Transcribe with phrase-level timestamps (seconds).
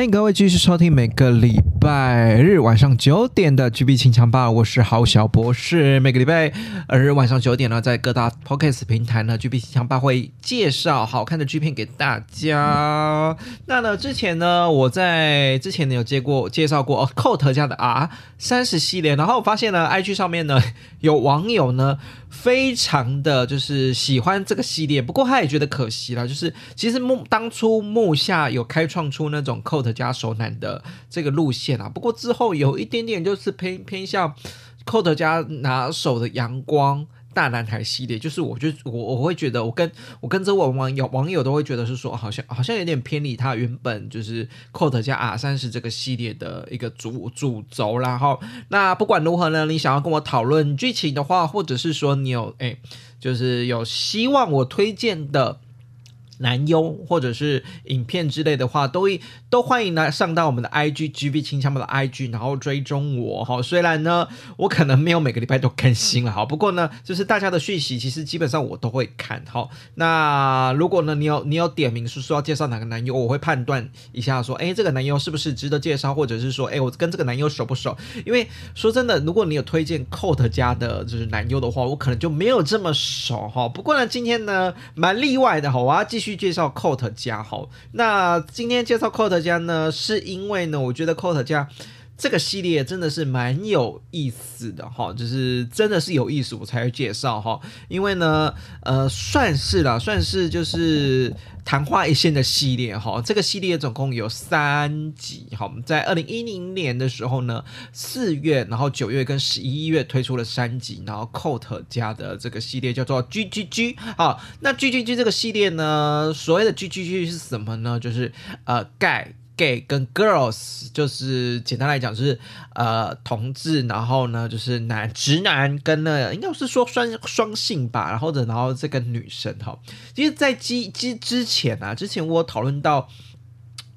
[0.00, 5.98] 欢迎各位继续收听每个礼拜日晚上九点的 GB 清枪吧，我是郝小博士。
[5.98, 6.52] 每个礼拜
[6.90, 13.34] 日晚上九点呢，在各大 Podcast 平台呢，GB 清枪吧会介绍好看的剧片给大家。
[13.64, 20.60] 那呢，之前呢，我在之前呢有接过介绍过哦 Cot 家的 R 三十系列，然后我发现呢，IG 上面呢
[21.00, 34.34] 有网友呢非常的就是喜欢这个系列，不过他也觉得可惜了，就是其实木当初木下有开创出那种 Cot 加手男的这个路线啊，不过之后有一点点就是偏偏向
[34.86, 37.06] Coat 加拿手的阳光。
[37.32, 48.18] 大男孩系列，就是我就我我会觉得，我跟我跟这网网友网友都会觉得是说，好像好像有点偏离他原本就是 Coat 加 R 三十这个系列的一个主主轴啦。
[48.18, 48.36] 哈，
[48.70, 52.76] 那不管如何呢，你想要跟我讨论剧情的话，或者是说你有哎，
[53.20, 55.60] 就是有希望我推荐的。
[56.40, 59.06] 男优或者是影片之类的话，都
[59.48, 63.60] 都欢迎来上到我们的 IG GB 清枪吧的 IG，然后追踪我哈。
[63.62, 64.26] 虽然呢，
[64.56, 69.68] 我可能没有每个礼拜都更新了哈，不过呢，就是大家的讯息其实基本上我都会看哈。
[69.96, 77.94] 那如果呢，你有你有点名是说要介绍哪个男优，我会判断一下说，哎，这个男优是不是值得介绍，或者是说，哎，我跟这个男优熟不熟？
[78.24, 83.68] 因为说真的，如果你有推荐 Cot 家的就是男优的话，我可能就没有这么熟哈。
[83.68, 86.29] 不过呢，今天呢蛮例外的哈，我要继续。
[86.30, 91.68] 去介绍 Coat 加好，那今天介绍 Coat 加呢，是因为呢，我觉得 Coat 加
[92.16, 97.58] 这个系列真的是蛮有意思的哈，就是真的是有意思，我才会介绍哈。
[97.88, 98.52] 因为呢，
[98.82, 101.34] 呃，算是啦，算是就是
[101.70, 103.22] 昙花一现的系列哈。
[103.24, 118.00] 这个系列总共有三集哈，在二零一零年的时候呢，四月，然后九月跟十一月推出了三集，然后 Coat 家的这个系列叫做 G G G 好，那 G G G 这个系列呢，所谓的 G G G 是什么呢？
[118.00, 118.32] 就是
[118.64, 119.34] 呃盖。
[119.60, 122.38] Gay 跟 girls 就是简单来讲就是
[122.74, 129.78] 呃同志，然后呢就是男直男跟那应该是说双双性吧，然后的然后这个女生哈，
[130.14, 133.06] 其实，在之之之前啊，之前我讨论到。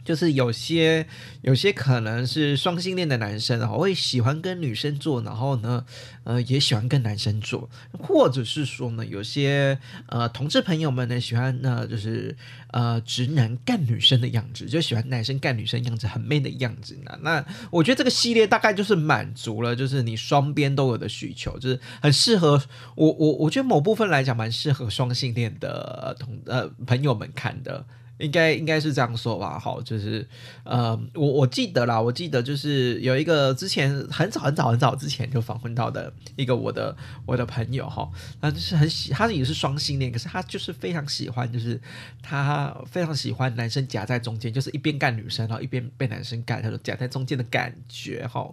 [0.04, 1.06] 就是有些
[1.42, 5.86] 有些可能是双性恋的男生，然后会喜欢跟女生做，然后呢，
[6.24, 9.78] 呃，也喜欢跟男生做，或者是说呢，有些
[10.08, 12.36] 呃同志朋友们呢喜欢呢，就是
[12.72, 17.18] 呃直男干女生的样子，就喜欢男生干女生样子很 man 的样子呢。
[17.22, 22.62] 那我觉得这个系列大概就是满足了，就是你双边都有的需求，就是很适合
[22.96, 27.86] 我我我觉得某部分来讲蛮适合双性恋的同呃朋友们看的。
[28.24, 30.26] 应该应该是这样说吧，好，就是
[30.64, 36.96] 呃，我我记得啦，我记得就是有一个之前很早很早很早之前就访问到的一个我的
[37.26, 41.80] 我的朋友哈，那就是很喜，他也是双性恋，可是他就是非常喜欢，就是
[42.22, 48.50] 他非常喜欢男生夹在中间，就是一边干女生，然后一边被男生干，他说夹在中间的感觉哈。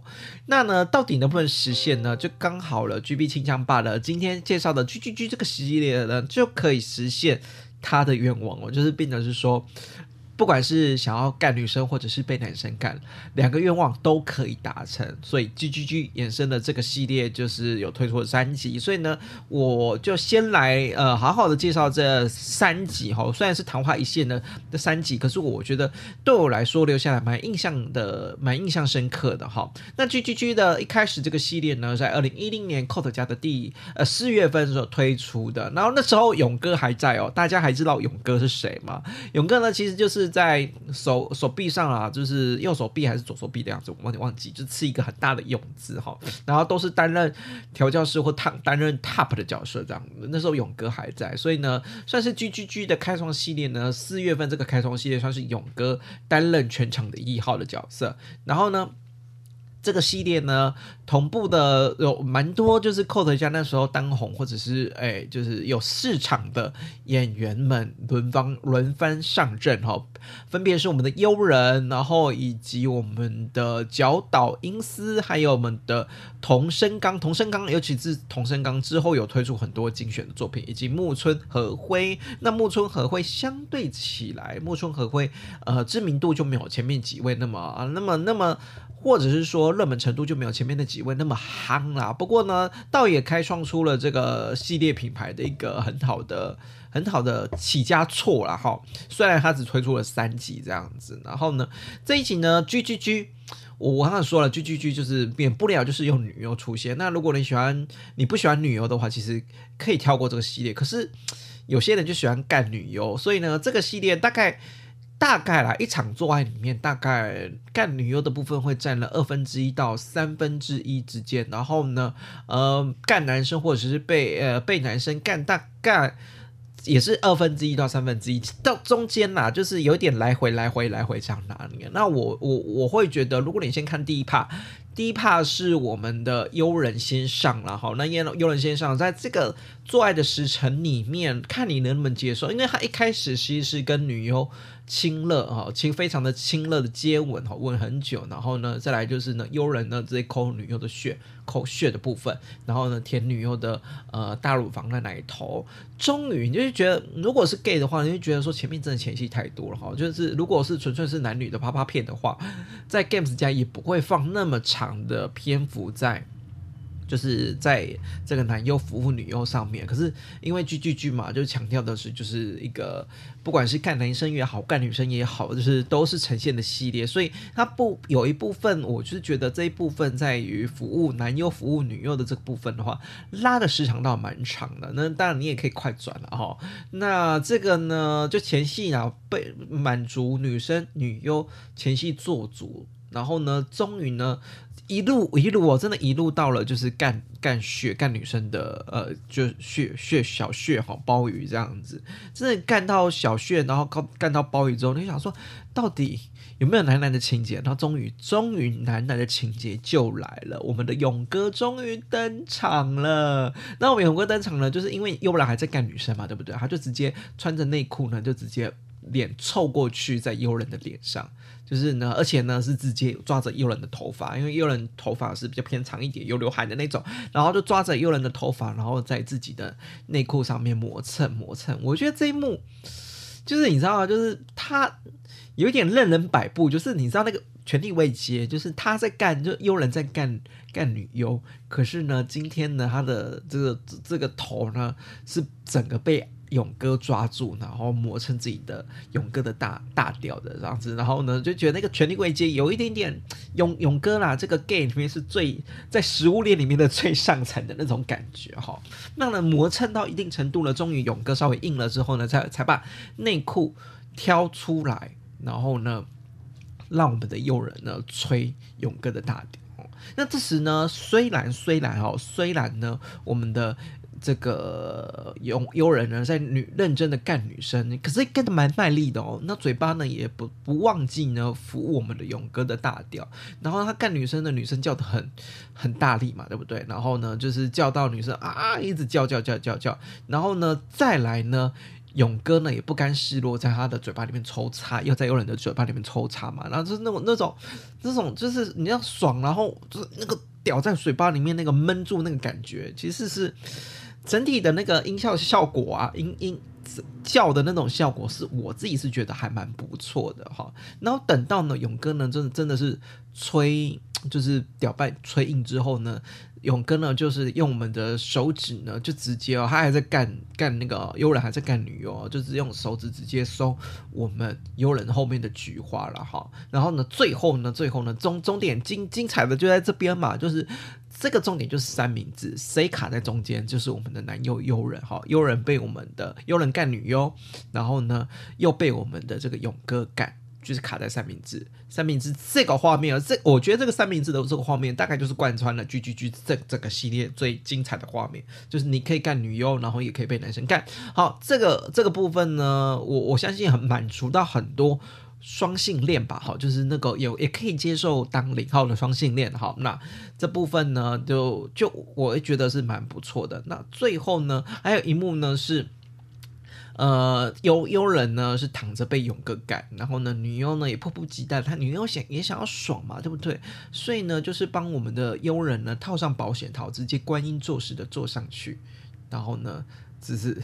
[0.47, 2.17] 那呢，到底能不能实现呢？
[2.17, 4.01] 就刚好了，GB 清枪罢了。
[4.01, 7.41] 今天介绍的 G G G 这个系列呢，就可以实现。
[7.81, 9.65] 他的愿望哦，就是变成是说。
[10.41, 12.99] 不管是想要干女生，或者是被男生干，
[13.35, 15.07] 两个愿望都可以达成。
[15.21, 18.79] 所以 G G G 衍生的这个系列就是有推出了三集。
[18.79, 23.31] 所以呢，我就先来呃好好的介绍这三集哈。
[23.35, 24.43] 虽然是昙花一现的
[24.73, 25.93] 这三集，可是我觉得
[26.25, 29.71] 对我来说留下来蛮印象的，蛮印象深刻的哈。
[29.99, 35.71] 那 G G G 的一开始这个系列呢，在二零一零年 Cot 家的第呃四月份的时候推出的。
[35.77, 39.03] 然后那时候勇哥还在哦，大家还知道勇哥是谁吗？
[39.35, 40.30] 勇哥呢，其实就是。
[40.31, 46.17] 在手手臂上啊，就是右手臂还是左手臂的样子，我忘记忘记，就刺一个很大的勇字哈。
[46.47, 47.33] 然后都是担任
[47.75, 50.03] 调教师或 top 担任 top 的角色这样。
[50.29, 53.91] 那时候勇哥还在，所以呢，算是 G G G 的开创系列呢。
[53.91, 58.17] 四月份这个开创系列算是勇哥担任全场的一号的角色。
[58.45, 58.91] 然后呢？
[59.83, 60.75] 这个系列呢，
[61.07, 66.73] 同步的有蛮多，就是寇德家那时候当红，或者是哎，就是有市场的
[67.05, 70.05] 演员们轮番轮番上阵哈，
[70.49, 76.07] 分别是我们的悠人，然后以及我们的角岛英司，还有我们的
[76.43, 82.19] 童生刚，童生刚，尤其是童生刚之后有推出很多精选的作品，以及木村和辉。
[82.41, 85.31] 那木村和辉相对起来，木村和辉
[85.65, 88.59] 呃知名度就没有前面几位那么啊，那么那么。
[89.03, 92.13] 或者是说热门程度就没有前面那几位那么夯啦。
[92.13, 96.59] 不过呢，倒也开创出了这个系列品牌的一个很好的、
[96.91, 98.79] 很好的起家错了哈。
[99.09, 101.69] 虽然它只推出了三集这样子，然后呢，
[102.05, 103.29] 这一集呢，G G G，
[103.79, 106.99] 我我刚才说了，G G G 就是免不了就是用女优出现。
[106.99, 109.43] 那如果你喜欢你不喜欢女优的话，其实
[109.79, 110.75] 可以跳过这个系列。
[110.75, 111.11] 可是
[111.67, 114.61] 有些人就喜欢干女优，所以呢，这个系列大概。
[115.21, 122.15] 大概啦，一场做爱里面，大概干女优的部分会占了二分之一到三分之一之间，然后呢，
[122.47, 126.17] 呃，干男生或者是被呃被男生干，大概
[126.85, 131.91] 也是二分之一到三分之一，到中间啦，就是有点来回来回来回这样拿捏。
[131.93, 134.47] 那我我我会觉得，如果你先看第一 part。
[134.93, 144.47] 第一怕是我们的悠人先上了哈，那悠悠人先上，在这个做爱的时辰里面，看你能不能接受，因为他一开始其实是跟女优
[144.91, 155.65] 亲热哈，亲非常的亲热的接吻哈，吻很久，然后呢，再来就是呢，悠人呢直接抠女优的血，抠血的部分，然后呢，舔女优的呃大乳房的奶头，
[155.97, 162.37] 终于你就觉得，如果是 gay 的话，你就觉得说前面真的前戏太多了哈，就是如果是纯粹是男女的啪啪片的话，
[162.89, 164.59] 在 games 家也不会放那么。
[164.71, 166.25] 长的篇幅在，
[167.11, 167.93] 就是在
[168.25, 169.85] 这个男优服务女优上面。
[169.85, 173.05] 可是因为剧剧剧嘛，就强调的是，就是一个
[173.43, 177.05] 不管是干男生也好，干女生也好，就是都是呈现的系列。
[177.05, 183.01] 所以它不有一部分，我就是觉得这一部分在于服务男优、服务女优的这个部分的话，
[183.33, 184.93] 拉的时长倒蛮长的。
[184.95, 186.57] 那当然你也可以快转了哈。
[186.93, 194.39] 那这个呢，就前戏啊，被满足女生女优前戏做足，然后呢，终于呢。
[194.91, 202.03] 一路一路，我真的一路到了，就是干干血干女生的，呃，就血血小血哈鲍鱼这样子，
[202.35, 205.33] 真的干到小血，然后干干到鲍鱼之后，你想说
[205.73, 206.19] 到底
[206.59, 207.55] 有没有男男的情节？
[207.65, 213.55] 然后终于终于男男的情节就来了，我们的勇哥终于登场了。
[213.79, 216.53] 那我们勇哥登场了，就是因为优然还在干女生嘛，对不对？
[216.57, 218.73] 他就直接穿着内裤呢，就直接
[219.13, 221.31] 脸凑过去在优人的脸上。
[221.71, 227.01] 就是呢，而且呢是直接抓着诱人的头发，因为诱人头发是比较偏长一点，有刘海的那种，
[227.31, 229.77] 然后就抓着诱人的头发，然后在自己的
[230.07, 231.79] 内裤上面磨蹭磨蹭。
[231.85, 232.61] 我觉得这一幕
[233.47, 234.07] 就是你知道吗？
[234.09, 234.99] 就是他
[235.55, 240.41] 有点任人摆布，就是你知道那个权力未接，就是他在干，就诱人在干
[240.73, 246.29] 干女优，可是呢，今天呢，他的这个这个头呢是整个被。
[246.51, 253.21] 勇哥抓住，然后磨成自己的勇哥的大大调的这样子，然后呢就觉得那个权力危机有一点点
[253.55, 258.81] 勇勇哥啦，这个 gay 里面是最在食物链里面的最上层的那种感觉哈，
[259.17, 262.85] 那呢磨蹭到一定程度了，终于勇哥稍微硬了之后呢，才才把
[263.17, 263.75] 内裤
[264.17, 266.05] 挑出来，然后呢
[266.89, 269.61] 让我们的诱人呢吹勇哥的大调。
[270.17, 273.77] 那这时呢，虽然虽然哦，虽然呢我们的。
[274.21, 279.41] 这个有有人呢在女认真的干女生，可是干的蛮卖力的哦。
[279.45, 283.27] 那嘴巴呢也不不忘记呢服我们的勇哥的大调。
[283.63, 285.31] 然后他干女生的女生叫的很
[285.73, 286.85] 很大力嘛，对不对？
[286.87, 289.99] 然后呢就是叫到女生啊一直叫叫叫叫叫。
[290.27, 291.73] 然后呢再来呢
[292.13, 296.69] 勇哥呢也不甘示弱，在他的嘴巴里面抽插，又在有人的嘴巴里面抽插嘛。
[296.69, 297.57] 然后就是那种那种
[298.03, 303.55] 那种就是你要爽，然后就是那个屌在嘴巴里面那个闷住那个感觉，其实是。
[304.25, 306.61] 整体的那个音效效果啊，音音
[307.23, 310.73] 叫的那种效果，是我自己是觉得还蛮不错的哈。
[311.01, 312.99] 然后等到呢，勇哥呢，真的真的是
[313.33, 314.01] 吹，
[314.31, 316.21] 就是屌拜吹硬之后呢，
[316.63, 323.77] 勇哥呢，就是用我们的手指呢，就直接哦，他还在干干那个幽人还在干女优，就是用手指直接收
[324.11, 326.51] 我们幽人后面的菊花了哈。
[326.71, 330.67] 然后呢，最后呢，最后呢，终终点精精彩的就在这边嘛，就是。
[331.21, 337.33] 这个重点就是三明治，谁卡在中间就是我们的男优优人哈，优人被我们的优人干女优，
[337.71, 340.35] 然后呢又被我们的这个勇哥干。
[340.63, 350.85] 就是卡在三明治，三明治这个画面啊，这我觉得这个三明治的这个画面，大概就是贯穿了 G G G 这这个系列最精彩的画面，就是你可以干女优，然后也可以被男生干。
[351.15, 355.01] 好，这个这个部分呢，我我相信很满足到很多
[355.41, 356.41] 双性恋吧。
[356.43, 359.53] 好，就是那个有也可以接受当零号的双性恋。
[359.53, 359.99] 好，那
[360.39, 363.63] 这部分呢，就就我觉得是蛮不错的。
[363.67, 365.89] 那最后呢，还有一幕呢是。
[366.97, 373.59] 呃，优优人呢是躺着被勇哥干，然后呢，女优呢也迫不及待，她女优想也想要爽嘛，对不对？
[373.91, 378.79] 所以呢，就是帮我们的优人呢套上保险套，直接观音坐实的坐上去，
[379.31, 379.83] 然后呢，
[380.21, 380.61] 只是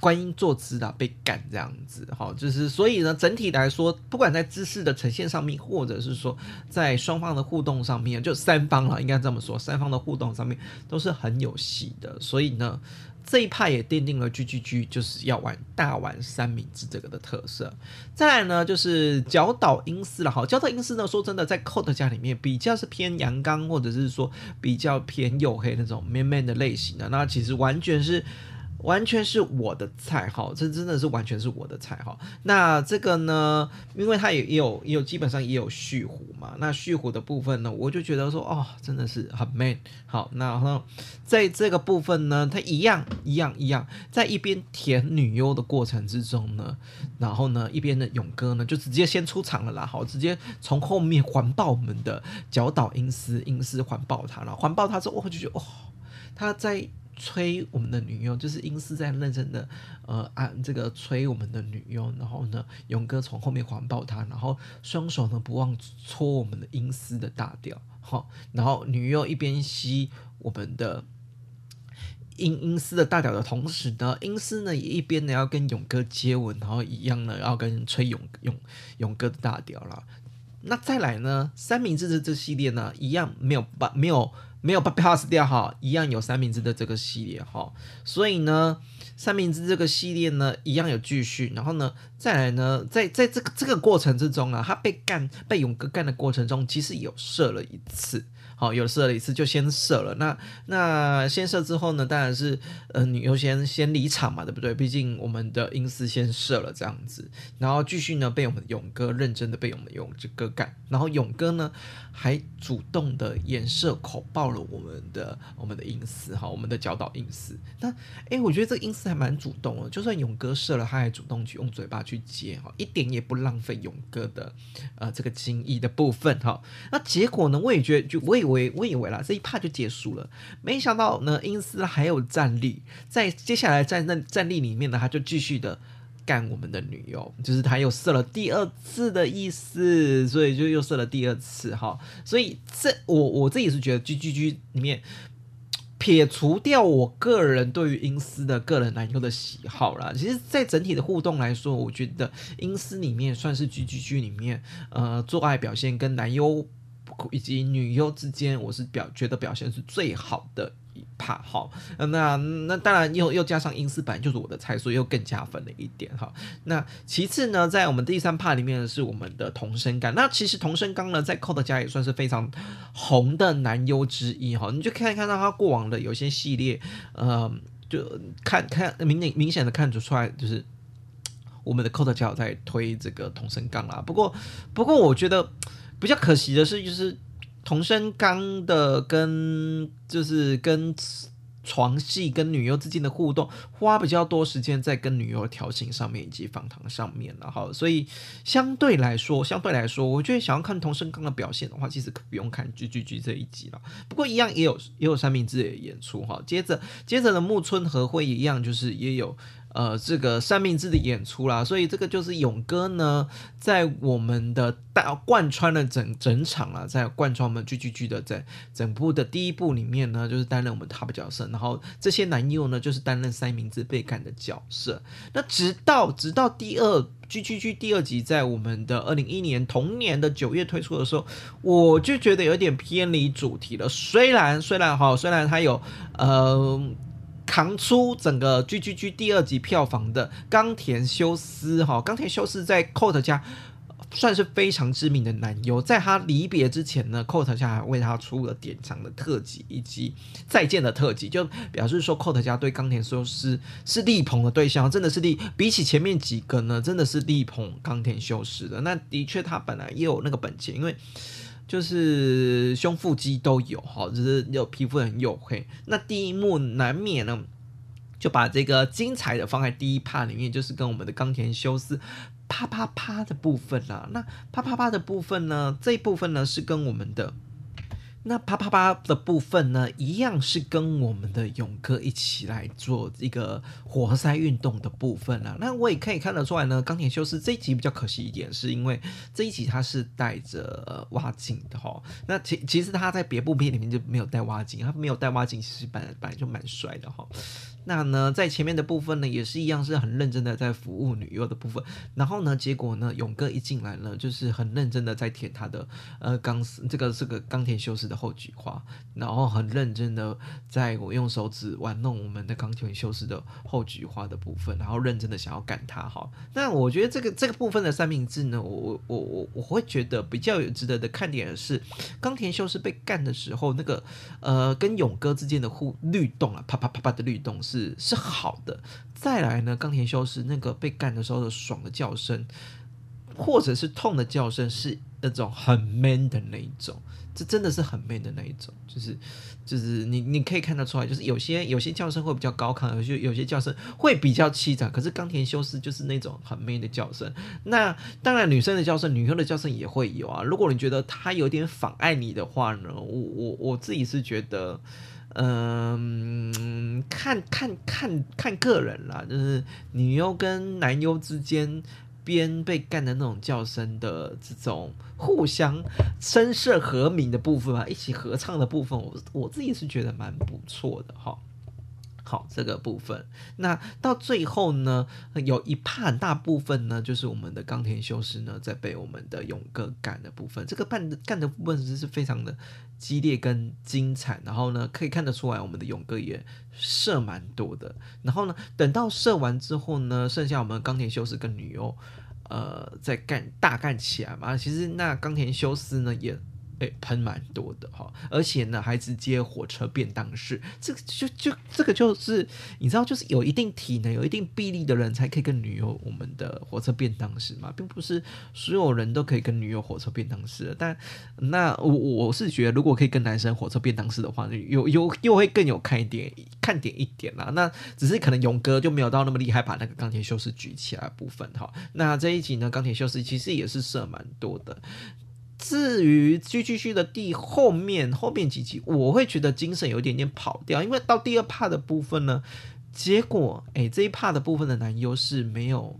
[0.00, 6.36] 观音坐姿的被干这样子，好，就是所以呢，整体来说，不管在姿势的呈现上面，或者是说
[6.68, 12.80] 在双方的互动上面，就三方了，应该这么说，三方的互动上面都是很有戏的，所以呢。
[13.28, 17.74] 这一派也奠定了 G G G 就是要玩大玩三明治这个的特色。
[18.14, 20.46] 再来呢，就是角岛英司了哈。
[20.46, 24.30] 角岛英司呢，说真的，在 Code 家里面比较是偏阳刚，或者是说
[24.60, 27.08] 比较偏黝黑那种 man man 的类型的。
[27.08, 28.24] 那其实完全是。
[28.78, 32.16] 完全是我的菜哈，这真的是完全是我的菜哈。
[32.44, 36.54] 那这个呢，因为它也也有也有基本上也有蓄胡嘛。
[36.58, 39.78] 那蓄胡的部分呢，我就觉得说哦，真的是很 man。
[40.06, 40.82] 好，那后
[41.24, 46.76] 在这个部分呢，它一样一样一样，在一边舔女优的过程之中呢，
[47.18, 49.84] 然后呢，一边的勇哥呢就直接先出场了啦。
[49.86, 55.62] 好，直接从后面环抱我们的脚岛英司，英司环抱他了，环抱他之后，我就觉得哦，
[56.34, 56.88] 他在。
[57.16, 59.66] 催我们的女佣，就是英斯在认真的，
[60.06, 71.04] 呃，按这个催我们的女佣，然后呢，勇哥从后面环抱她，然后双手呢不忘搓我们的英斯的大屌，好，然后女佣一边吸我们的
[72.36, 78.54] 英英斯的大屌的同时呢，英斯呢也一边呢要跟勇哥接吻，然后一样呢要跟吹勇勇
[78.98, 80.04] 勇哥的大屌了。
[80.62, 84.30] 那再来呢，三明治的这系列呢，一样没有把没有。
[84.60, 87.72] 没有把 pass 掉哈，一样有三明治的这个系列哈，
[88.04, 88.78] 所以呢，
[89.16, 98.24] 三明治这个系列呢，一样有继续，然后呢，再来呢，在在这个这个过程之中啊，他被干被勇哥干的过程中，其实有射了一次。
[98.58, 100.14] 好，有射了一次就先射了。
[100.14, 102.06] 那那先射之后呢？
[102.06, 102.58] 当然是
[102.88, 104.74] 呃，女优先先离场嘛，对不对？
[104.74, 111.70] 毕竟我们的英斯先射了这样子，然后继续呢被我们勇哥认真的被我们勇哥干，然后勇哥呢
[112.10, 117.58] 还主动的眼射口爆了我们的我们的英斯哈，我们的脚岛英斯。
[117.80, 117.94] 那
[118.30, 124.50] 哎，我觉得这个英斯还蛮主动哦，就算勇哥射了，他还主动去用嘴巴去接哈，一点也不浪费勇哥的
[124.94, 126.62] 呃这个精意的部分哈。
[126.90, 128.45] 那结果呢，我也觉得就我也。
[128.46, 130.30] 我我以为啦，这一趴就结束了，
[130.62, 135.78] 没想到呢，英斯还有战力，在接下来战战战力里面呢，他就继续的
[136.24, 145.02] 干我们的女友，就是他又射了第二次的意思，所以就又射了第二次哈，所以这我我自己是觉得 G G G 里面
[145.98, 156.66] 撇除掉我个人对于英斯的个人男优的喜好啦，其实在整体的互动来说，我觉得英斯里面算是 G G G 里面呃做爱表现跟男优。
[157.30, 161.68] 以及女优之间，我是表觉得表现是最好的一趴哈。
[161.98, 166.32] 那那当然又又加上英斯版就是我的菜，所以又更加分了一点哈。
[166.64, 170.14] 那其次呢，在我们第三趴里面是我们的童声刚。
[170.14, 172.50] 那其实童声刚呢，在 Code 家也算是非常
[172.92, 174.70] 红的男优之一哈。
[174.72, 176.80] 你就可以看到他过往的有些系列，
[177.14, 177.50] 呃，
[177.88, 180.64] 就看看明明明显的看得出来，就是
[181.64, 184.02] 我们的 Code 家在推这个童声刚啦。
[184.06, 184.34] 不过
[184.74, 185.50] 不过我觉得。
[185.98, 187.16] 比较可惜的是，就是
[187.64, 190.94] 童声刚的跟就是跟
[191.64, 198.06] 床戏跟女优之间的互动，花比较多时间在跟女优调情上面以及访谈上面了哈，所以
[198.44, 203.80] 相对来说，相对来说，我觉得想要看童声刚的表现的话，其实可不用看 G G G 这一集了。
[204.08, 209.36] 不过一样也有也有三明治的演出哈，接着接着的木村和会一样，就是也有。
[209.76, 213.28] 呃，这个三明治的演出啦，所以这个就是勇哥呢，
[213.60, 218.42] 在我们的大贯穿了整整场啊，在贯穿我们 G G G 的整
[218.72, 225.02] 整部的第一部里面呢，就是担任我们 top 角色，然后这些男优呢，就是担任三明治被干的角色。
[225.34, 231.26] 那直到直到第二 G G G 第二集在我们的二零一年同年的九月推出的时候，
[231.60, 233.86] 我就觉得有点偏离主题了。
[233.90, 235.82] 虽然虽然哈，虽然它有
[236.16, 236.80] 呃。
[237.46, 243.42] 扛出整个 G G G 第二集票房的冈田修斯哈，冈田修斯在 Cot 家
[244.12, 250.14] 算是非常知名的男优，在他离别之前呢，Cot 家还为他出了典藏的特辑以及
[250.46, 258.80] 再见的特辑，就表示说 Cot 家对冈田修司是力捧的对象，真的是力比起前面几个呢，真的是力捧冈田修司的。
[258.82, 260.96] 那的确他本来也有那个本钱，因为
[261.66, 265.66] 就是胸腹肌都有哈，只是有皮肤很黝黑。
[265.86, 267.44] 那第一幕难免呢，
[268.18, 272.00] 就把这个精彩的放在第一趴里面，就是跟我们的冈田修斯。
[272.48, 275.76] 啪啪啪的部分啦，那啪啪啪的部分呢？
[275.82, 277.34] 这一部分呢是跟我们的
[278.28, 285.56] 那啪啪啪的部分呢，一样是跟我们的勇哥一起来做一个活塞运动的部分啊。
[285.60, 289.00] 那我也可以看得出来呢，钢铁修斯这一集比较可惜一点，是因为
[289.32, 292.02] 这一集他是带着挖镜的哈。
[292.26, 297.24] 那其其实他在别部片里面就没有带挖镜，他没有带挖镜，其实本来本来就蛮帅的哈。
[297.88, 301.80] 那呢，在前面的部分呢，也是一样是很认真的在服务女优的部分。
[302.16, 305.86] 然后呢，结果呢，勇哥一进来呢，就是很认真的在舔他的
[306.18, 308.82] 呃钢丝，这个是个钢铁修士的后菊花，
[309.14, 310.36] 然后很认真的
[310.68, 316.30] 在我用手指玩弄我们的钢铁修士的后菊花的部分，然后认真的想要干他哈。
[316.54, 321.82] 那我觉得这个这个部分的三明治呢，我我我我我会觉得比较有值得的看点的是，
[322.20, 324.02] 冈田修士被干的时候，那个
[324.40, 327.94] 呃跟勇哥之间的互律动啊，啪啪啪啪的律动是。
[327.98, 328.80] 是好的，
[329.14, 332.46] 再来呢，冈田修士那个被干的时候的爽的叫声，
[333.36, 337.00] 或者是痛的叫声，是那种很 man 的那一种，
[337.34, 339.16] 这真的是很 man 的那一种，就是
[339.64, 347.32] 就是你你可以看得出来，就是有些有些叫声会比较高亢，有些有些叫声会比较凄惨，可是冈田修士就是那种很 man 的叫声。
[347.64, 350.42] 那当然，女生的叫声，女优的叫声也会有啊。
[350.42, 354.80] 如果你觉得他有点妨碍你的话呢，我我我自己是觉得。
[355.38, 359.62] 嗯，看看看看个人啦，就是
[359.92, 361.82] 女优跟男优之间
[362.26, 365.80] 边被干的那种叫声的这种互相
[366.20, 371.38] 声色和鸣的部分啊，一起合唱的部分，我我自己是觉得蛮不错的哈。
[372.28, 373.24] 好，这个部分，
[373.58, 375.06] 那到最后呢，
[375.44, 382.58] 有一半大部分呢，就是我们的冈田修士呢，在被我们的勇哥干的部分，这个干干的部分是是非常的
[382.98, 391.96] 激烈跟精彩，然后呢，可以看得出来，我们的勇哥也射蛮多的，然后呢，等到射完之后呢，剩下我们冈田修士跟女优，
[392.50, 396.36] 呃，在干大干起来嘛，其实那冈田修斯呢也。
[396.78, 402.46] 哎，喷蛮多的哈，而且呢，还直接火车便当式，这个就就这个就是
[402.78, 410.74] 你知道，就是有一定体能、有一定臂力的人才可以跟女友我们的火车便当式嘛，并不是所有人都可以跟女友火车便当式的。
[410.78, 410.96] 但
[411.38, 417.50] 那我我是觉得，如果可以跟男生火车便当式的话，有有又会更有看一点看点一点啦。
[417.54, 421.72] 那只是可能勇哥就没有到那么厉害，把那个钢铁修士举起来部分哈。
[421.94, 424.76] 那这一集呢，钢铁修士其实也是射蛮多的。
[425.68, 432.40] 至于 G G G 的第后面后面几集，我会觉得精神有一点点跑掉，因为到第二 part 的部分呢，
[432.92, 435.98] 结果哎这一 part 的部分的男优是没有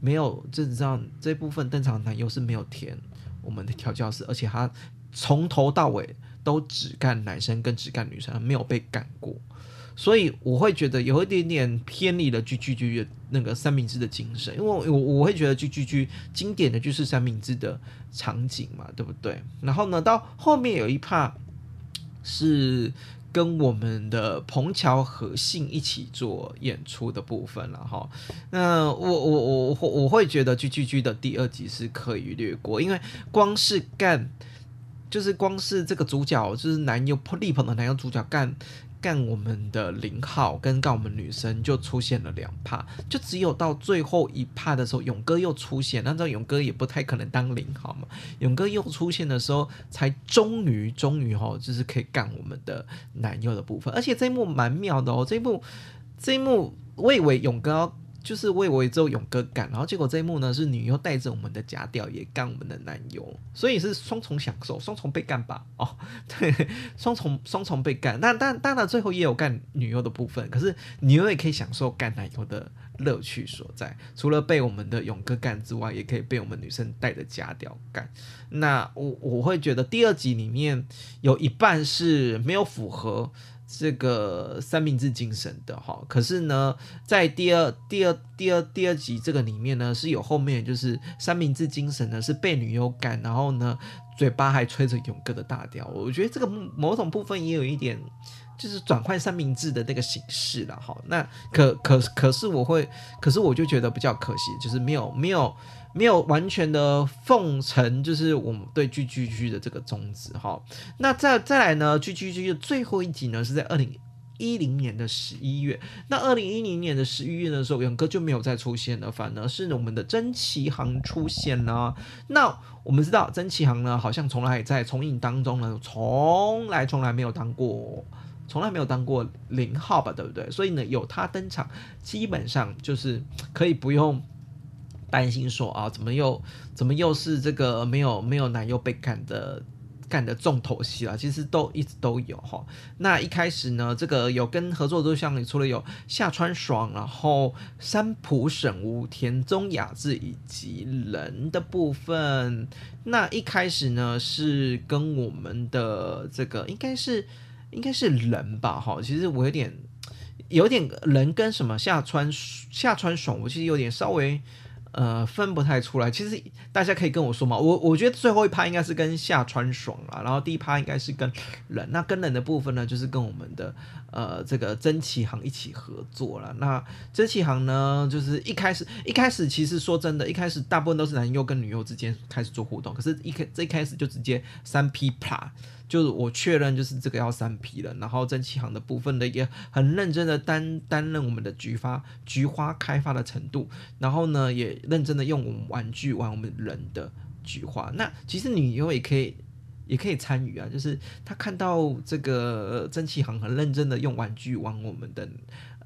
[0.00, 2.98] 没有，这你知道这部分登场的男优是没有填
[3.42, 4.68] 我们的调教师，而且他
[5.12, 9.36] 从头到尾都只干男生跟只干女生，没有被干过。
[9.96, 17.78] 所以我会觉得有一点点偏离了 G G G 的那个三明治的精神，因为我我会觉得 G G G 经典的就是三明治的
[18.12, 19.42] 场景嘛，对不对？
[19.60, 21.32] 然后呢，到后面有一 part
[22.24, 22.92] 是
[23.32, 28.08] 跟我们的彭桥和信一起做演出的部分了哈。
[28.50, 34.28] 那我我我我我会觉得 G G G 的第二集是可以略过，因为光是干
[35.08, 38.56] 就是光是这个主角就是男优力捧的男优主角干。
[39.04, 46.02] 干我们的零号跟干我们女生就出现了两帕，就只有到最后一帕的时候，勇哥又出现。
[46.02, 53.92] 那这勇哥也不太可能当零号嘛，勇哥又出现的时候，才终于终于哈，就是可以干我们的男友的部分。
[53.92, 55.62] 而且这一幕蛮妙的哦，这一幕
[56.18, 57.92] 这一幕我以为勇哥。
[58.24, 65.64] 就是为我只有勇哥干，然后结果这一幕呢是女优带着我们的假屌也干我们的男优，所以是双重享受，双重被干吧？
[65.76, 66.52] 哦， 对，
[66.96, 68.18] 双重 双重被干。
[68.20, 73.94] 那但当然最后也有干女优的部分，可是女优也可以享受干男优的乐趣所在。
[74.16, 78.10] 除了被我们的勇哥干之外，也可以被我们女生带着假屌干。
[78.48, 80.86] 那我我会觉得第二集里面
[81.20, 83.30] 有一半是没有符合。
[83.78, 86.74] 这个三明治精神的哈，可是呢，
[87.06, 93.78] 在第二、第二、第二、第二集这个里面呢，是有后面就是三明治精神呢是被女优干，然后呢
[94.16, 97.98] 嘴巴还吹着勇哥的大调，我觉得这个某种部分也有一点
[98.56, 100.96] 就是转换三明治的那个形式了哈。
[101.06, 102.88] 那可可可是我会，
[103.20, 105.54] 可是我就觉得比较可惜，就是没有没有
[105.94, 110.60] 没有完全的奉承，就是我们对 G G G 的这个宗旨哈。
[110.98, 113.96] 那再再来呢，G G G 的最后一集呢是在二零。
[114.36, 115.78] 一零年的十一月，
[116.08, 121.94] 那二零一零年的十一月的时候，勇哥就没有再出现了，反而是我们的曾启航出现了。
[122.26, 128.04] 那我们知道曾启航呢，好像从来在重影当中呢，从来从来没有当过，
[128.48, 130.50] 从来没有当过零号吧，对不对？
[130.50, 131.70] 所以呢，有他登场，
[132.02, 134.20] 基本上就是可以不用
[135.14, 136.42] 担心说啊，怎么又
[136.74, 139.62] 怎么又是这个没有没有男优被赶的。
[140.06, 142.64] 干的重头戏啦，其实都一直都有哈。
[142.98, 152.68] 那一开始呢，这个有跟合作对象里，除了有夏川爽，然后山浦省吾、田中雅治以及人的部分。
[153.04, 157.26] 那一开始呢，是跟我们的这个应该是
[157.70, 159.00] 应该是人吧哈。
[159.02, 159.76] 其实我有点
[160.48, 164.40] 有点人跟什么夏川夏川爽，我其实有点稍微。
[164.94, 166.10] 呃，分不太出来。
[166.10, 166.40] 其实
[166.74, 171.32] 大家可以跟我说嘛，我我觉得最后一趴应该是跟夏川爽啊，然后第一趴应该是跟
[171.68, 171.88] 人。
[171.92, 173.72] 那跟人的部分呢，就是跟我们的
[174.10, 176.52] 呃这个曾启航一起合作了。
[176.58, 185.52] 那曾启航呢，就是一开始一开始其实说真的，一开始大部分都是男优跟女优之间开始做互动，可是一开这一开始就直接三 P 啪。
[185.86, 197.92] 就是我确认，就是这个要三 P 了，然后蒸汽行的部分呢，也很认真的担担任我们的菊花菊花开发的程度，然后呢，也认真的用我们玩具玩我们人的菊花。
[197.94, 199.36] 那其实女优也可以
[199.86, 205.28] 也可以参与啊，就是她看到这个蒸汽行很认真的用玩具玩我们的。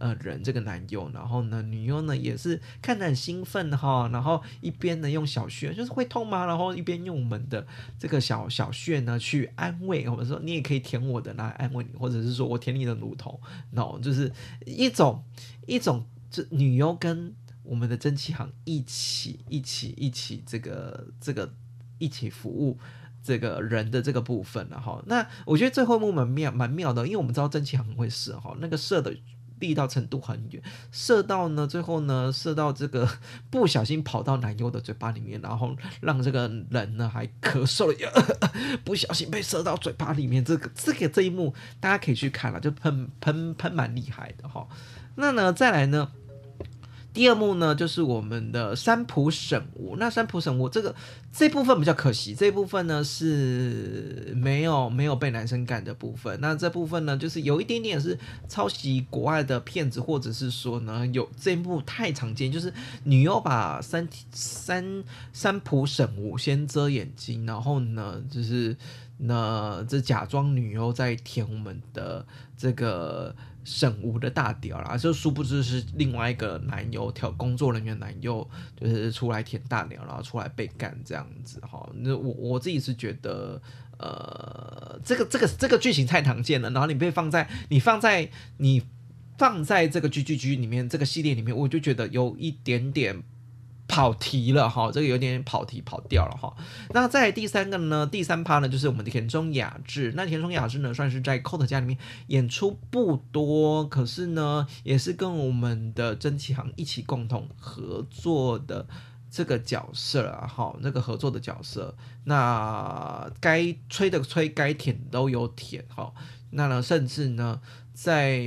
[0.01, 6.47] 呃，人这个男优，然后呢，女优呢也是看得很兴奋哈，然后一边呢用小穴，就是会痛吗？
[6.47, 7.67] 然后一边用我们的
[7.99, 13.41] 这个小小穴呢去安慰我们说，你也可以舔我的来安慰你，或者是说我舔你的乳头
[13.73, 14.31] ，no，就是
[14.65, 15.21] 一种
[15.67, 17.35] 一种这女优跟
[17.69, 21.53] 我们的蒸汽行一起一起一起这个这个
[21.99, 22.79] 一起服务
[23.23, 25.03] 这个人的这个部分了哈。
[25.07, 29.15] 那我觉得最后一幕蛮妙蛮妙的，因为我们知道蒸汽行会射哈，那个射的。
[29.61, 33.09] 力道程度很远，射到呢，最后呢，射到这个
[33.51, 38.39] 不小心跑到男优的嘴巴里面，然后让这个人呢还咳嗽了，
[38.85, 40.45] 不小心被射到嘴巴里面。
[40.45, 44.69] 这个这个这一幕大家可以去看了，就喷喷喷蛮厉害的哈。
[45.17, 46.13] 那呢，再来呢？
[47.15, 49.97] 第二幕呢，就是我们的三浦省吾。
[49.97, 50.95] 那三浦省吾这个
[51.33, 56.39] 这部分比较可惜，这部分呢是没有没有被男生干的部分。
[56.41, 58.17] 那这部分呢，就是有一点点是
[58.49, 62.73] 抄袭国外的片子，或者是说呢，有这一幕太常见，就是
[63.05, 68.77] 女优把三三三浦省吾先遮眼睛，然后呢，就是
[69.17, 72.25] 那这假装女优在舔我们的
[72.57, 73.35] 这个。
[73.69, 78.49] 省吾的大屌啦，就殊不知是另外一个男友挑工作人员男友，
[78.81, 81.87] 就是出来舔大鸟，然后出来被干这样子哈。
[81.97, 83.61] 那我我自己是觉得，
[83.99, 88.83] 呃，这个这个这个剧情太常见了，然后你被放在你放在你
[89.37, 93.23] 放在这个 G G G 里面这个系列里面，我就觉得有一点点。
[93.89, 96.55] 跑题了哈，这个有点跑题跑掉了哈。
[96.91, 100.13] 那在第三个呢，第三趴呢，就是我们的田中雅治。
[100.15, 101.97] 那田中雅治呢，算是在 Cot 家里面
[102.27, 108.87] 演出不多，可是呢，也是跟我们的曾启航一起共同合作的
[109.31, 110.47] 这个角色啊。
[110.47, 116.13] 哈，那个合作的角色，那该吹的吹，该舔都有舔哈。
[116.51, 117.61] 那呢，甚至呢。
[118.01, 118.41] 在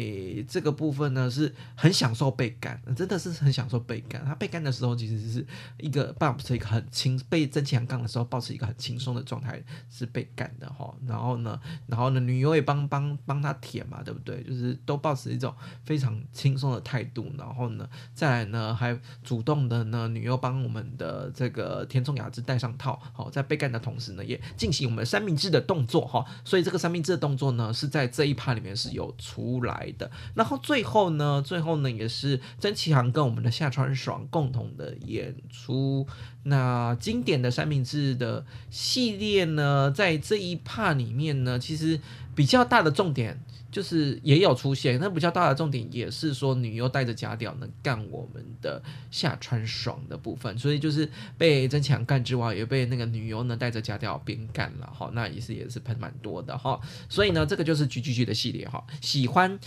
[0.48, 4.24] 这个部分呢，是很享受被干，真的是很享受被干。
[4.24, 5.46] 他被干的时候，其实是
[5.78, 10.96] 一个保持一个很轻，被曾强杠的时候，保持一个很轻松的状态，是被干的哈。
[11.06, 14.42] 然后呢，然后呢，女优也帮帮帮他舔嘛，对不对？
[14.44, 17.30] 就是都保持一种非常轻松的态度。
[17.38, 26.26] 然后呢，再来呢，还主动的呢，女优帮我们的这个田中雅治戴上套，好，在被干的同时呢，也进行我们三明治的动作哈。
[26.46, 29.41] 所以这个三明治的动作呢，是在这一趴里面是有出。
[29.42, 36.06] 出来的，然后最后呢，最后呢也是曾启航跟我们的夏川爽共同的演出。
[36.44, 42.00] 那经典的三明治的系列呢，在这一 part 里面呢，其实
[42.36, 45.00] 比较大的重点就是也有出现。
[45.00, 55.10] 那比较大的重点也是说，女优带着假屌能干我们的下川爽的部分，所以就是被真强干之外，也被那个女优呢带着假屌边干了哈。
[55.14, 56.80] 那也是也是喷蛮多的哈。
[57.10, 58.86] 所以呢，这个就是 G G G 的系列哈。
[59.02, 59.60] 喜欢。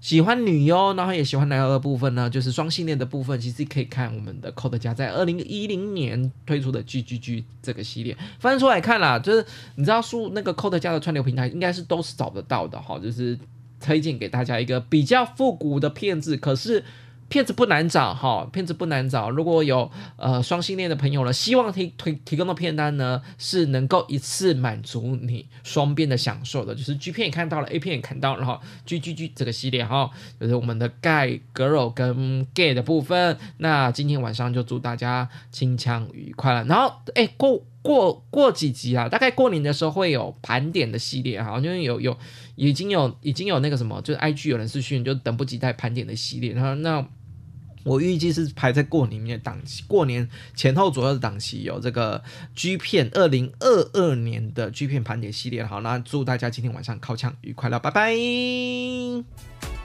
[0.00, 9.44] 喜欢女优，然后也喜欢男优的部分呢，就是双性恋的部分，其实可以看我们的 Code 家在二零一零年推出的 G G G 这个系列，翻出来看啦，就是
[9.76, 13.38] 你知道，书那个 Code 家的串流平台应该是都是找得到的哈，就是
[13.78, 16.84] 推荐给大家一个比较复古的片子，可是。
[17.30, 19.30] 片子不难找哈，片子不难找。
[19.30, 33.38] 如果有呃双性恋的朋友呢，希望提提提供的片单呢是能够一次满足你双边的享受的，就是 G 片也看到了，A 片也看到，然后 G G G 这个系列哈，就是我们的 Gay Girl 跟 Gay 的部分。
[33.58, 36.64] 那今天晚上就祝大家清腔愉快了。
[36.64, 42.18] 然后哎过过过几集啊，大概过年的时候会有盘点的系列哈，因为有有
[42.56, 47.06] 已经有已经有那个什么，就是 IG 有人私讯，就等不及待盘点的系列，然后那。
[47.82, 52.22] 我预计是排在过年的档期，过年前后左右的档期有这个
[52.54, 55.64] G 片二零二二年的 G 片盘点系列。
[55.64, 59.79] 好，那祝大家今天晚上靠枪愉快了，拜拜。